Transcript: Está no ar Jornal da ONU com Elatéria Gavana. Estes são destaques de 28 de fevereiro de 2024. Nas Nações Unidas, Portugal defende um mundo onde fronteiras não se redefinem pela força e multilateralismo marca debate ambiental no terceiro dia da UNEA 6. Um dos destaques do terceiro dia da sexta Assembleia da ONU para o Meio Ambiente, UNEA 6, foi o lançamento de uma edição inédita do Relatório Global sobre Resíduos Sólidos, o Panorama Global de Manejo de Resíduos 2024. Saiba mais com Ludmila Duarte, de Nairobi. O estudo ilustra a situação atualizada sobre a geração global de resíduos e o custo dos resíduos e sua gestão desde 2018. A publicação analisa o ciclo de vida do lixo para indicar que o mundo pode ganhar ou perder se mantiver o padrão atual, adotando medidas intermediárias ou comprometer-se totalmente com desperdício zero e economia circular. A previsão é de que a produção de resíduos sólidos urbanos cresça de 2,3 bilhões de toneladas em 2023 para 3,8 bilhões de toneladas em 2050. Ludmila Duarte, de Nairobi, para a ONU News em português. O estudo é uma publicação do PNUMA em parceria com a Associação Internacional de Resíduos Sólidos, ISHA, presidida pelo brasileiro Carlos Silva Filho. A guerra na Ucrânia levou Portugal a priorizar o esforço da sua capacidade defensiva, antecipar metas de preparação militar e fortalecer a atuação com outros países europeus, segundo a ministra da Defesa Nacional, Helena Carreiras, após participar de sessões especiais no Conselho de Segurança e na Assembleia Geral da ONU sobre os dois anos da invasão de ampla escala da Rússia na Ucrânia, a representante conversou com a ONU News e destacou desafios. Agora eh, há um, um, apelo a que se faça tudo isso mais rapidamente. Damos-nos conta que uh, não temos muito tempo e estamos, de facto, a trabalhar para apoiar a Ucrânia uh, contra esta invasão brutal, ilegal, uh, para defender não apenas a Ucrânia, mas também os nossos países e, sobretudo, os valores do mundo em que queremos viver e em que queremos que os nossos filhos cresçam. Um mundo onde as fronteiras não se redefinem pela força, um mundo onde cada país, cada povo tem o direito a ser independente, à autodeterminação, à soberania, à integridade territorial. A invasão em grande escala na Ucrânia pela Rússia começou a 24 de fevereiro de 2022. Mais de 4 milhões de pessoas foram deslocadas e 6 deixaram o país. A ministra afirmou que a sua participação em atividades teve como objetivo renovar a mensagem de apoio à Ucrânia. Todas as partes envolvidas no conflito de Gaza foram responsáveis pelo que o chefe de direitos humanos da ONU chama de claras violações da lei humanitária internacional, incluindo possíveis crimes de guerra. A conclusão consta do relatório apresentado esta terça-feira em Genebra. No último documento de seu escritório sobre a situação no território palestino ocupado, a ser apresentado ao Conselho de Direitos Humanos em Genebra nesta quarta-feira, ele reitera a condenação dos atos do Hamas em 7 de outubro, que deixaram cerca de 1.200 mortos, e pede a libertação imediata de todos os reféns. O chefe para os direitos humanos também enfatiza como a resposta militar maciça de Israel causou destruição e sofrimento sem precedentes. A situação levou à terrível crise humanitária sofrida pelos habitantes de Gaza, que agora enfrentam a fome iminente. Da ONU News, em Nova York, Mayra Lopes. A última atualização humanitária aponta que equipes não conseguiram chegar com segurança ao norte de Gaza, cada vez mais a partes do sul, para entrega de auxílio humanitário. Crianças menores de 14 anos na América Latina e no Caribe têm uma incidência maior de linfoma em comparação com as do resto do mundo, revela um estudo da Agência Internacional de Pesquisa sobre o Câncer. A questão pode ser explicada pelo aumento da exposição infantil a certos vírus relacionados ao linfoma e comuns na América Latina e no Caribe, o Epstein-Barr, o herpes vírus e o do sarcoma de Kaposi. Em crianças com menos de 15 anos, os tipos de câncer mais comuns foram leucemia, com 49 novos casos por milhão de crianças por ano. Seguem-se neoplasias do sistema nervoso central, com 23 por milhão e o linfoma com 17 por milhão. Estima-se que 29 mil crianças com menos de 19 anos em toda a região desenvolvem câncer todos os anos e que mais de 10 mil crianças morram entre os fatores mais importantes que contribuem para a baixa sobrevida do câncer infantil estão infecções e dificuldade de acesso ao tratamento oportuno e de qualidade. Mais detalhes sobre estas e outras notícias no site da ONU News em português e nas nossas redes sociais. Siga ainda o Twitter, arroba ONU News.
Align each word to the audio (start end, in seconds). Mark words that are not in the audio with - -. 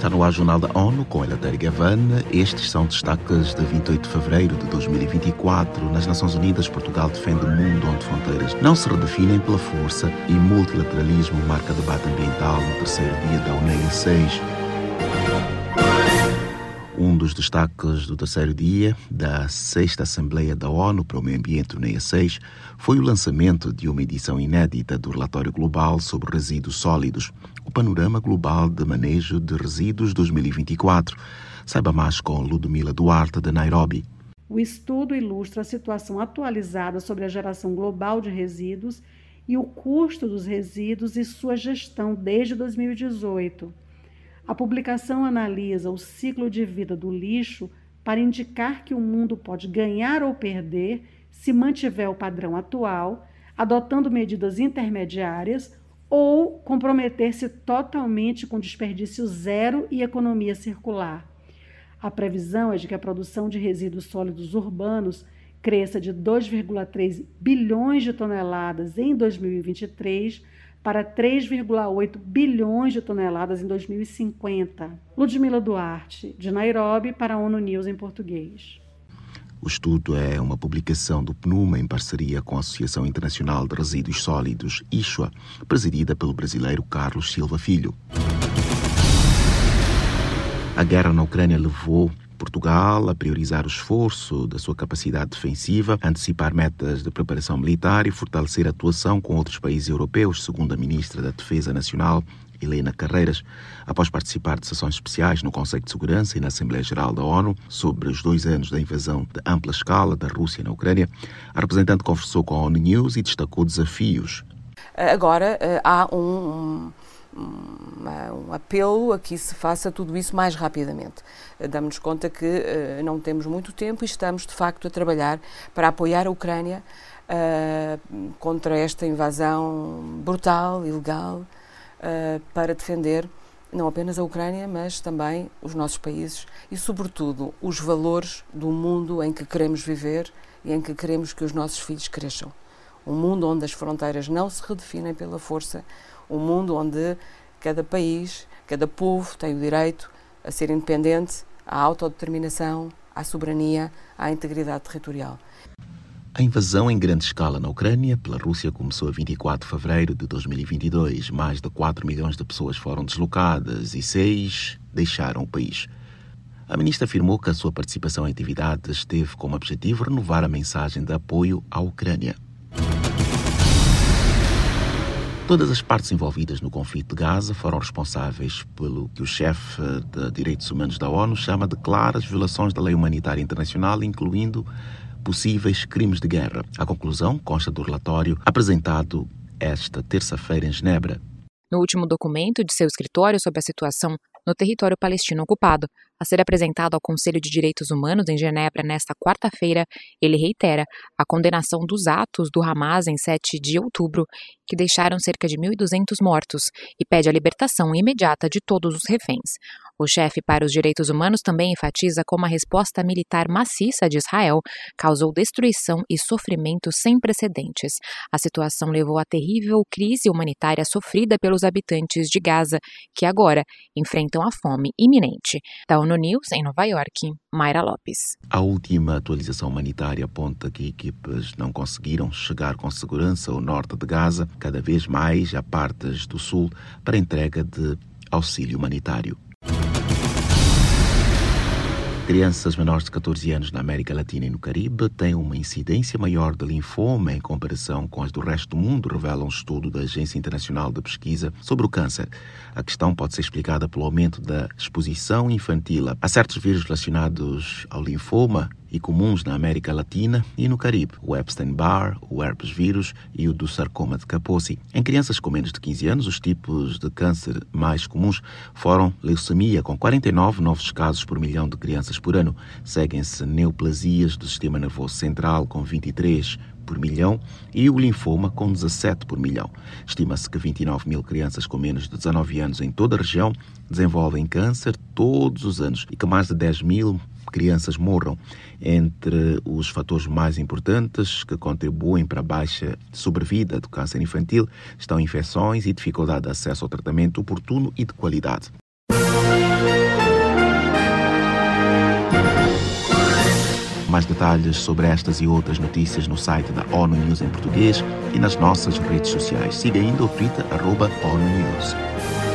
Está 0.00 0.08
no 0.08 0.22
ar 0.22 0.32
Jornal 0.32 0.58
da 0.58 0.70
ONU 0.72 1.04
com 1.04 1.22
Elatéria 1.22 1.58
Gavana. 1.58 2.24
Estes 2.32 2.70
são 2.70 2.86
destaques 2.86 3.54
de 3.54 3.62
28 3.66 4.00
de 4.00 4.08
fevereiro 4.08 4.56
de 4.56 4.64
2024. 4.68 5.92
Nas 5.92 6.06
Nações 6.06 6.34
Unidas, 6.34 6.66
Portugal 6.66 7.10
defende 7.10 7.44
um 7.44 7.54
mundo 7.54 7.86
onde 7.86 8.06
fronteiras 8.06 8.56
não 8.62 8.74
se 8.74 8.88
redefinem 8.88 9.38
pela 9.40 9.58
força 9.58 10.10
e 10.26 10.32
multilateralismo 10.32 11.38
marca 11.46 11.74
debate 11.74 12.08
ambiental 12.08 12.62
no 12.62 12.74
terceiro 12.76 13.14
dia 13.28 13.40
da 13.40 13.52
UNEA 13.52 13.90
6. 13.90 14.40
Um 17.02 17.16
dos 17.16 17.32
destaques 17.32 18.06
do 18.06 18.14
terceiro 18.14 18.52
dia 18.52 18.94
da 19.10 19.48
sexta 19.48 20.02
Assembleia 20.02 20.54
da 20.54 20.68
ONU 20.68 21.02
para 21.02 21.18
o 21.18 21.22
Meio 21.22 21.38
Ambiente, 21.38 21.74
UNEA 21.74 21.98
6, 21.98 22.38
foi 22.76 22.98
o 22.98 23.02
lançamento 23.02 23.72
de 23.72 23.88
uma 23.88 24.02
edição 24.02 24.38
inédita 24.38 24.98
do 24.98 25.08
Relatório 25.08 25.50
Global 25.50 25.98
sobre 25.98 26.30
Resíduos 26.30 26.76
Sólidos, 26.76 27.32
o 27.64 27.70
Panorama 27.70 28.20
Global 28.20 28.68
de 28.68 28.84
Manejo 28.84 29.40
de 29.40 29.54
Resíduos 29.54 30.12
2024. 30.12 31.16
Saiba 31.64 31.90
mais 31.90 32.20
com 32.20 32.42
Ludmila 32.42 32.92
Duarte, 32.92 33.40
de 33.40 33.50
Nairobi. 33.50 34.04
O 34.46 34.60
estudo 34.60 35.14
ilustra 35.14 35.62
a 35.62 35.64
situação 35.64 36.20
atualizada 36.20 37.00
sobre 37.00 37.24
a 37.24 37.28
geração 37.28 37.74
global 37.74 38.20
de 38.20 38.28
resíduos 38.28 39.02
e 39.48 39.56
o 39.56 39.64
custo 39.64 40.28
dos 40.28 40.44
resíduos 40.44 41.16
e 41.16 41.24
sua 41.24 41.56
gestão 41.56 42.14
desde 42.14 42.54
2018. 42.54 43.72
A 44.50 44.54
publicação 44.56 45.24
analisa 45.24 45.92
o 45.92 45.96
ciclo 45.96 46.50
de 46.50 46.64
vida 46.64 46.96
do 46.96 47.08
lixo 47.08 47.70
para 48.02 48.18
indicar 48.18 48.84
que 48.84 48.92
o 48.92 48.98
mundo 48.98 49.36
pode 49.36 49.68
ganhar 49.68 50.24
ou 50.24 50.34
perder 50.34 51.04
se 51.30 51.52
mantiver 51.52 52.10
o 52.10 52.16
padrão 52.16 52.56
atual, 52.56 53.28
adotando 53.56 54.10
medidas 54.10 54.58
intermediárias 54.58 55.72
ou 56.10 56.58
comprometer-se 56.58 57.48
totalmente 57.48 58.44
com 58.44 58.58
desperdício 58.58 59.24
zero 59.24 59.86
e 59.88 60.02
economia 60.02 60.56
circular. 60.56 61.30
A 62.02 62.10
previsão 62.10 62.72
é 62.72 62.76
de 62.76 62.88
que 62.88 62.94
a 62.94 62.98
produção 62.98 63.48
de 63.48 63.56
resíduos 63.56 64.06
sólidos 64.06 64.52
urbanos 64.56 65.24
cresça 65.62 66.00
de 66.00 66.12
2,3 66.12 67.24
bilhões 67.38 68.02
de 68.02 68.12
toneladas 68.12 68.98
em 68.98 69.14
2023 69.14 70.42
para 70.82 71.04
3,8 71.04 72.18
bilhões 72.18 72.92
de 72.92 73.00
toneladas 73.00 73.62
em 73.62 73.66
2050. 73.66 74.98
Ludmila 75.16 75.60
Duarte, 75.60 76.34
de 76.38 76.50
Nairobi, 76.50 77.12
para 77.12 77.34
a 77.34 77.38
ONU 77.38 77.58
News 77.58 77.86
em 77.86 77.94
português. 77.94 78.80
O 79.62 79.68
estudo 79.68 80.16
é 80.16 80.40
uma 80.40 80.56
publicação 80.56 81.22
do 81.22 81.34
PNUMA 81.34 81.78
em 81.78 81.86
parceria 81.86 82.40
com 82.40 82.56
a 82.56 82.60
Associação 82.60 83.04
Internacional 83.04 83.68
de 83.68 83.74
Resíduos 83.74 84.22
Sólidos, 84.22 84.82
ISHA, 84.90 85.30
presidida 85.68 86.16
pelo 86.16 86.32
brasileiro 86.32 86.82
Carlos 86.82 87.30
Silva 87.30 87.58
Filho. 87.58 87.94
A 90.74 90.82
guerra 90.82 91.12
na 91.12 91.22
Ucrânia 91.22 91.58
levou 91.58 92.10
Portugal 92.40 93.10
a 93.10 93.14
priorizar 93.14 93.66
o 93.66 93.68
esforço 93.68 94.46
da 94.46 94.58
sua 94.58 94.74
capacidade 94.74 95.32
defensiva, 95.32 95.98
antecipar 96.02 96.54
metas 96.54 97.02
de 97.02 97.10
preparação 97.10 97.58
militar 97.58 98.06
e 98.06 98.10
fortalecer 98.10 98.66
a 98.66 98.70
atuação 98.70 99.20
com 99.20 99.36
outros 99.36 99.58
países 99.58 99.90
europeus, 99.90 100.42
segundo 100.42 100.72
a 100.72 100.76
ministra 100.76 101.20
da 101.20 101.32
Defesa 101.32 101.70
Nacional, 101.70 102.24
Helena 102.58 102.94
Carreiras, 102.94 103.42
após 103.86 104.08
participar 104.08 104.58
de 104.58 104.66
sessões 104.66 104.94
especiais 104.94 105.42
no 105.42 105.52
Conselho 105.52 105.84
de 105.84 105.90
Segurança 105.90 106.38
e 106.38 106.40
na 106.40 106.48
Assembleia 106.48 106.82
Geral 106.82 107.12
da 107.12 107.22
ONU 107.22 107.54
sobre 107.68 108.08
os 108.08 108.22
dois 108.22 108.46
anos 108.46 108.70
da 108.70 108.80
invasão 108.80 109.24
de 109.24 109.40
ampla 109.44 109.70
escala 109.70 110.16
da 110.16 110.28
Rússia 110.28 110.64
na 110.64 110.70
Ucrânia, 110.70 111.10
a 111.54 111.60
representante 111.60 112.02
conversou 112.02 112.42
com 112.42 112.54
a 112.54 112.62
ONU 112.62 112.78
News 112.78 113.16
e 113.16 113.22
destacou 113.22 113.66
desafios. 113.66 114.44
Agora 114.96 115.58
eh, 115.60 115.80
há 115.84 116.08
um, 116.14 116.90
um, 118.32 118.52
apelo 118.52 119.12
a 119.12 119.18
que 119.18 119.36
se 119.36 119.54
faça 119.54 119.90
tudo 119.90 120.16
isso 120.16 120.34
mais 120.34 120.54
rapidamente. 120.54 121.22
Damos-nos 121.58 121.98
conta 121.98 122.28
que 122.28 122.44
uh, 122.44 123.02
não 123.04 123.20
temos 123.20 123.46
muito 123.46 123.72
tempo 123.72 124.04
e 124.04 124.06
estamos, 124.06 124.46
de 124.46 124.54
facto, 124.54 124.86
a 124.86 124.90
trabalhar 124.90 125.40
para 125.74 125.88
apoiar 125.88 126.26
a 126.26 126.30
Ucrânia 126.30 126.82
uh, 127.28 128.32
contra 128.38 128.78
esta 128.78 129.06
invasão 129.06 130.20
brutal, 130.24 130.86
ilegal, 130.86 131.38
uh, 131.38 132.40
para 132.52 132.74
defender 132.74 133.28
não 133.72 133.86
apenas 133.86 134.18
a 134.18 134.24
Ucrânia, 134.24 134.66
mas 134.66 135.00
também 135.00 135.50
os 135.62 135.74
nossos 135.74 135.98
países 135.98 136.46
e, 136.70 136.76
sobretudo, 136.76 137.54
os 137.62 137.78
valores 137.78 138.44
do 138.52 138.68
mundo 138.68 139.22
em 139.22 139.32
que 139.32 139.44
queremos 139.44 139.82
viver 139.82 140.32
e 140.64 140.72
em 140.72 140.80
que 140.80 140.94
queremos 140.94 141.32
que 141.32 141.44
os 141.44 141.52
nossos 141.52 141.78
filhos 141.78 142.08
cresçam. 142.08 142.52
Um 143.06 143.14
mundo 143.14 143.48
onde 143.48 143.64
as 143.64 143.72
fronteiras 143.72 144.28
não 144.28 144.50
se 144.50 144.62
redefinem 144.66 145.14
pela 145.14 145.38
força, 145.38 145.84
um 146.28 146.38
mundo 146.38 146.76
onde 146.76 147.16
cada 147.60 147.84
país, 147.84 148.48
cada 148.66 148.86
povo 148.86 149.36
tem 149.36 149.54
o 149.54 149.60
direito 149.60 150.10
a 150.42 150.50
ser 150.50 150.70
independente, 150.70 151.44
à 151.66 151.78
autodeterminação, 151.78 152.88
à 153.14 153.22
soberania, 153.22 153.92
à 154.16 154.30
integridade 154.30 154.82
territorial. 154.84 155.38
A 156.32 156.42
invasão 156.42 156.90
em 156.90 156.98
grande 156.98 157.24
escala 157.24 157.60
na 157.60 157.68
Ucrânia 157.68 158.16
pela 158.16 158.38
Rússia 158.38 158.72
começou 158.72 159.08
a 159.08 159.10
24 159.10 159.68
de 159.68 159.70
fevereiro 159.70 160.14
de 160.14 160.26
2022. 160.26 161.28
Mais 161.28 161.60
de 161.60 161.68
4 161.68 162.06
milhões 162.06 162.36
de 162.36 162.44
pessoas 162.44 162.76
foram 162.76 163.04
deslocadas 163.04 163.94
e 163.94 164.00
6 164.00 164.78
deixaram 164.94 165.42
o 165.42 165.46
país. 165.46 165.86
A 166.68 166.76
ministra 166.76 167.04
afirmou 167.04 167.36
que 167.38 167.50
a 167.50 167.54
sua 167.54 167.72
participação 167.72 168.28
em 168.28 168.30
atividades 168.30 169.04
teve 169.04 169.36
como 169.36 169.56
objetivo 169.56 170.04
renovar 170.04 170.44
a 170.44 170.48
mensagem 170.48 171.04
de 171.04 171.12
apoio 171.12 171.64
à 171.68 171.80
Ucrânia. 171.80 172.36
Todas 175.50 175.68
as 175.68 175.82
partes 175.82 176.12
envolvidas 176.12 176.60
no 176.60 176.70
conflito 176.70 177.08
de 177.08 177.24
Gaza 177.24 177.52
foram 177.52 177.78
responsáveis 177.78 178.62
pelo 178.76 179.08
que 179.08 179.20
o 179.20 179.26
chefe 179.26 179.82
de 180.12 180.30
direitos 180.30 180.70
humanos 180.70 180.96
da 180.96 181.08
ONU 181.08 181.34
chama 181.34 181.66
de 181.66 181.74
claras 181.74 182.24
violações 182.24 182.72
da 182.72 182.80
lei 182.80 182.94
humanitária 182.94 183.42
internacional, 183.42 184.00
incluindo 184.04 184.64
possíveis 185.24 185.84
crimes 185.84 186.20
de 186.20 186.28
guerra. 186.28 186.62
A 186.78 186.86
conclusão 186.86 187.36
consta 187.36 187.68
do 187.68 187.82
relatório 187.82 188.38
apresentado 188.46 189.28
esta 189.58 190.04
terça-feira 190.04 190.66
em 190.66 190.72
Genebra. 190.72 191.20
No 191.68 191.80
último 191.80 192.06
documento 192.06 192.62
de 192.62 192.72
seu 192.72 192.86
escritório 192.86 193.40
sobre 193.42 193.58
a 193.58 193.62
situação 193.62 194.14
no 194.46 194.54
território 194.54 194.96
palestino 194.96 195.42
ocupado, 195.42 195.88
a 196.20 196.24
ser 196.24 196.40
apresentado 196.40 196.94
ao 196.94 197.00
Conselho 197.00 197.40
de 197.40 197.48
Direitos 197.48 197.90
Humanos 197.90 198.28
em 198.28 198.36
Genebra 198.36 198.82
nesta 198.84 199.14
quarta-feira, 199.14 199.86
ele 200.20 200.36
reitera 200.36 200.84
a 201.18 201.24
condenação 201.26 201.80
dos 201.86 202.06
atos 202.06 202.48
do 202.52 202.62
Hamas 202.62 203.06
em 203.06 203.16
7 203.16 203.58
de 203.58 203.78
outubro, 203.78 204.26
que 204.68 204.76
deixaram 204.76 205.18
cerca 205.18 205.48
de 205.48 205.56
1.200 205.56 206.16
mortos, 206.22 206.64
e 207.00 207.04
pede 207.08 207.28
a 207.28 207.32
libertação 207.32 207.94
imediata 207.94 208.48
de 208.48 208.60
todos 208.64 208.94
os 208.94 209.02
reféns. 209.08 209.58
O 210.02 210.06
chefe 210.06 210.40
para 210.40 210.64
os 210.64 210.72
direitos 210.72 211.10
humanos 211.10 211.42
também 211.44 211.72
enfatiza 211.72 212.22
como 212.26 212.46
a 212.46 212.48
resposta 212.48 213.04
militar 213.04 213.46
maciça 213.50 214.08
de 214.08 214.16
Israel 214.16 214.60
causou 214.96 215.30
destruição 215.30 215.98
e 216.08 216.16
sofrimento 216.18 216.90
sem 216.90 217.20
precedentes. 217.20 217.96
A 218.32 218.38
situação 218.38 218.88
levou 218.88 219.18
à 219.18 219.26
terrível 219.26 219.82
crise 219.90 220.30
humanitária 220.30 220.86
sofrida 220.86 221.36
pelos 221.38 221.64
habitantes 221.64 222.28
de 222.28 222.40
Gaza, 222.40 222.78
que 223.14 223.26
agora 223.26 223.62
enfrentam 223.94 224.40
a 224.42 224.48
fome 224.50 224.88
iminente. 224.98 225.60
Da 225.86 226.00
ONU 226.10 226.16
News, 226.16 226.50
em 226.52 226.62
Nova 226.62 226.84
York, 226.84 227.32
Mayra 227.54 227.82
Lopes. 227.82 228.36
A 228.50 228.58
última 228.58 229.16
atualização 229.16 229.68
humanitária 229.68 230.24
aponta 230.24 230.68
que 230.68 230.88
equipes 230.88 231.54
não 231.56 231.72
conseguiram 231.72 232.32
chegar 232.32 232.74
com 232.74 232.90
segurança 232.90 233.52
ao 233.52 233.60
norte 233.60 233.96
de 233.96 234.06
Gaza, 234.06 234.48
cada 234.58 234.80
vez 234.80 235.06
mais 235.06 235.54
a 235.54 235.62
partes 235.62 236.26
do 236.26 236.36
sul, 236.36 236.68
para 237.04 237.16
entrega 237.16 237.62
de 237.62 237.96
auxílio 238.28 238.76
humanitário. 238.76 239.38
Crianças 242.30 242.76
menores 242.76 243.06
de 243.06 243.10
14 243.10 243.50
anos 243.50 243.72
na 243.72 243.80
América 243.80 244.14
Latina 244.14 244.46
e 244.46 244.50
no 244.50 244.58
Caribe 244.60 245.08
têm 245.08 245.34
uma 245.34 245.56
incidência 245.56 246.16
maior 246.16 246.54
de 246.54 246.64
linfoma 246.64 247.32
em 247.32 247.40
comparação 247.40 248.06
com 248.06 248.22
as 248.22 248.30
do 248.30 248.38
resto 248.38 248.68
do 248.68 248.76
mundo, 248.76 249.08
revela 249.08 249.42
um 249.42 249.48
estudo 249.48 249.90
da 249.90 250.02
Agência 250.02 250.38
Internacional 250.38 250.92
de 250.92 251.02
Pesquisa 251.02 251.52
sobre 251.60 251.84
o 251.84 251.88
Câncer. 251.88 252.28
A 252.72 252.84
questão 252.84 253.16
pode 253.16 253.34
ser 253.34 253.40
explicada 253.40 253.88
pelo 253.88 254.04
aumento 254.04 254.40
da 254.40 254.68
exposição 254.78 255.50
infantil 255.50 256.04
a 256.22 256.28
certos 256.28 256.58
vírus 256.58 256.84
relacionados 256.84 257.84
ao 257.90 258.00
linfoma 258.00 258.70
e 258.90 258.98
comuns 258.98 259.44
na 259.44 259.54
América 259.54 259.92
Latina 259.92 260.44
e 260.56 260.68
no 260.68 260.76
Caribe, 260.76 261.14
o 261.22 261.36
Epstein-Barr, 261.36 262.18
o 262.28 262.42
herpes 262.42 262.70
vírus 262.70 263.14
e 263.34 263.48
o 263.48 263.52
do 263.52 263.68
sarcoma 263.68 264.18
de 264.18 264.26
Kaposi. 264.26 264.78
Em 264.92 265.02
crianças 265.02 265.38
com 265.38 265.50
menos 265.50 265.72
de 265.72 265.80
15 265.80 266.08
anos, 266.08 266.26
os 266.26 266.40
tipos 266.40 266.98
de 266.98 267.10
câncer 267.10 267.62
mais 267.72 268.06
comuns 268.06 268.40
foram 268.74 269.12
leucemia, 269.22 269.82
com 269.82 269.96
49 269.96 270.60
novos 270.60 270.90
casos 270.90 271.24
por 271.24 271.38
milhão 271.38 271.68
de 271.68 271.76
crianças 271.76 272.18
por 272.18 272.36
ano. 272.36 272.54
Seguem-se 272.84 273.44
neoplasias 273.46 274.36
do 274.36 274.46
sistema 274.46 274.78
nervoso 274.78 275.14
central, 275.14 275.66
com 275.66 275.82
23 275.82 276.58
por 276.90 276.98
milhão 276.98 277.38
e 277.72 277.88
o 277.88 277.96
linfoma 277.96 278.50
com 278.50 278.72
17 278.72 279.24
por 279.24 279.38
milhão. 279.38 279.70
Estima-se 280.04 280.50
que 280.50 280.58
29 280.58 281.08
mil 281.08 281.22
crianças 281.22 281.64
com 281.64 281.78
menos 281.78 282.08
de 282.08 282.16
19 282.16 282.58
anos 282.58 282.80
em 282.80 282.90
toda 282.90 283.14
a 283.14 283.18
região 283.18 283.52
desenvolvem 283.88 284.44
câncer 284.44 284.96
todos 285.14 285.64
os 285.64 285.80
anos 285.80 286.04
e 286.10 286.16
que 286.16 286.26
mais 286.26 286.48
de 286.48 286.54
10 286.54 286.82
mil 286.82 287.20
crianças 287.50 287.96
morram 287.96 288.38
entre 288.80 289.60
os 289.64 289.88
fatores 289.88 290.26
mais 290.26 290.58
importantes 290.58 291.44
que 291.44 291.56
contribuem 291.56 292.24
para 292.24 292.40
a 292.40 292.42
baixa 292.42 292.98
sobrevida 293.12 293.80
do 293.80 293.88
câncer 293.88 294.20
infantil 294.22 294.68
estão 294.98 295.20
infecções 295.20 295.86
e 295.86 295.92
dificuldade 295.92 296.42
de 296.42 296.50
acesso 296.50 296.84
ao 296.84 296.88
tratamento 296.88 297.40
oportuno 297.40 297.92
e 297.96 298.04
de 298.04 298.12
qualidade. 298.12 298.70
Mais 304.08 304.26
detalhes 304.26 304.76
sobre 304.76 305.06
estas 305.06 305.40
e 305.40 305.46
outras 305.46 305.78
notícias 305.78 306.26
no 306.26 306.36
site 306.36 306.72
da 306.72 306.84
ONU 306.90 307.14
News 307.14 307.42
em 307.42 307.48
português 307.48 308.02
e 308.34 308.40
nas 308.40 308.56
nossas 308.56 308.98
redes 308.98 309.30
sociais. 309.30 309.76
Siga 309.76 310.00
ainda 310.00 310.24
o 310.24 310.28
Twitter, 310.28 310.64
arroba 310.72 311.08
ONU 311.22 311.48
News. 311.48 312.49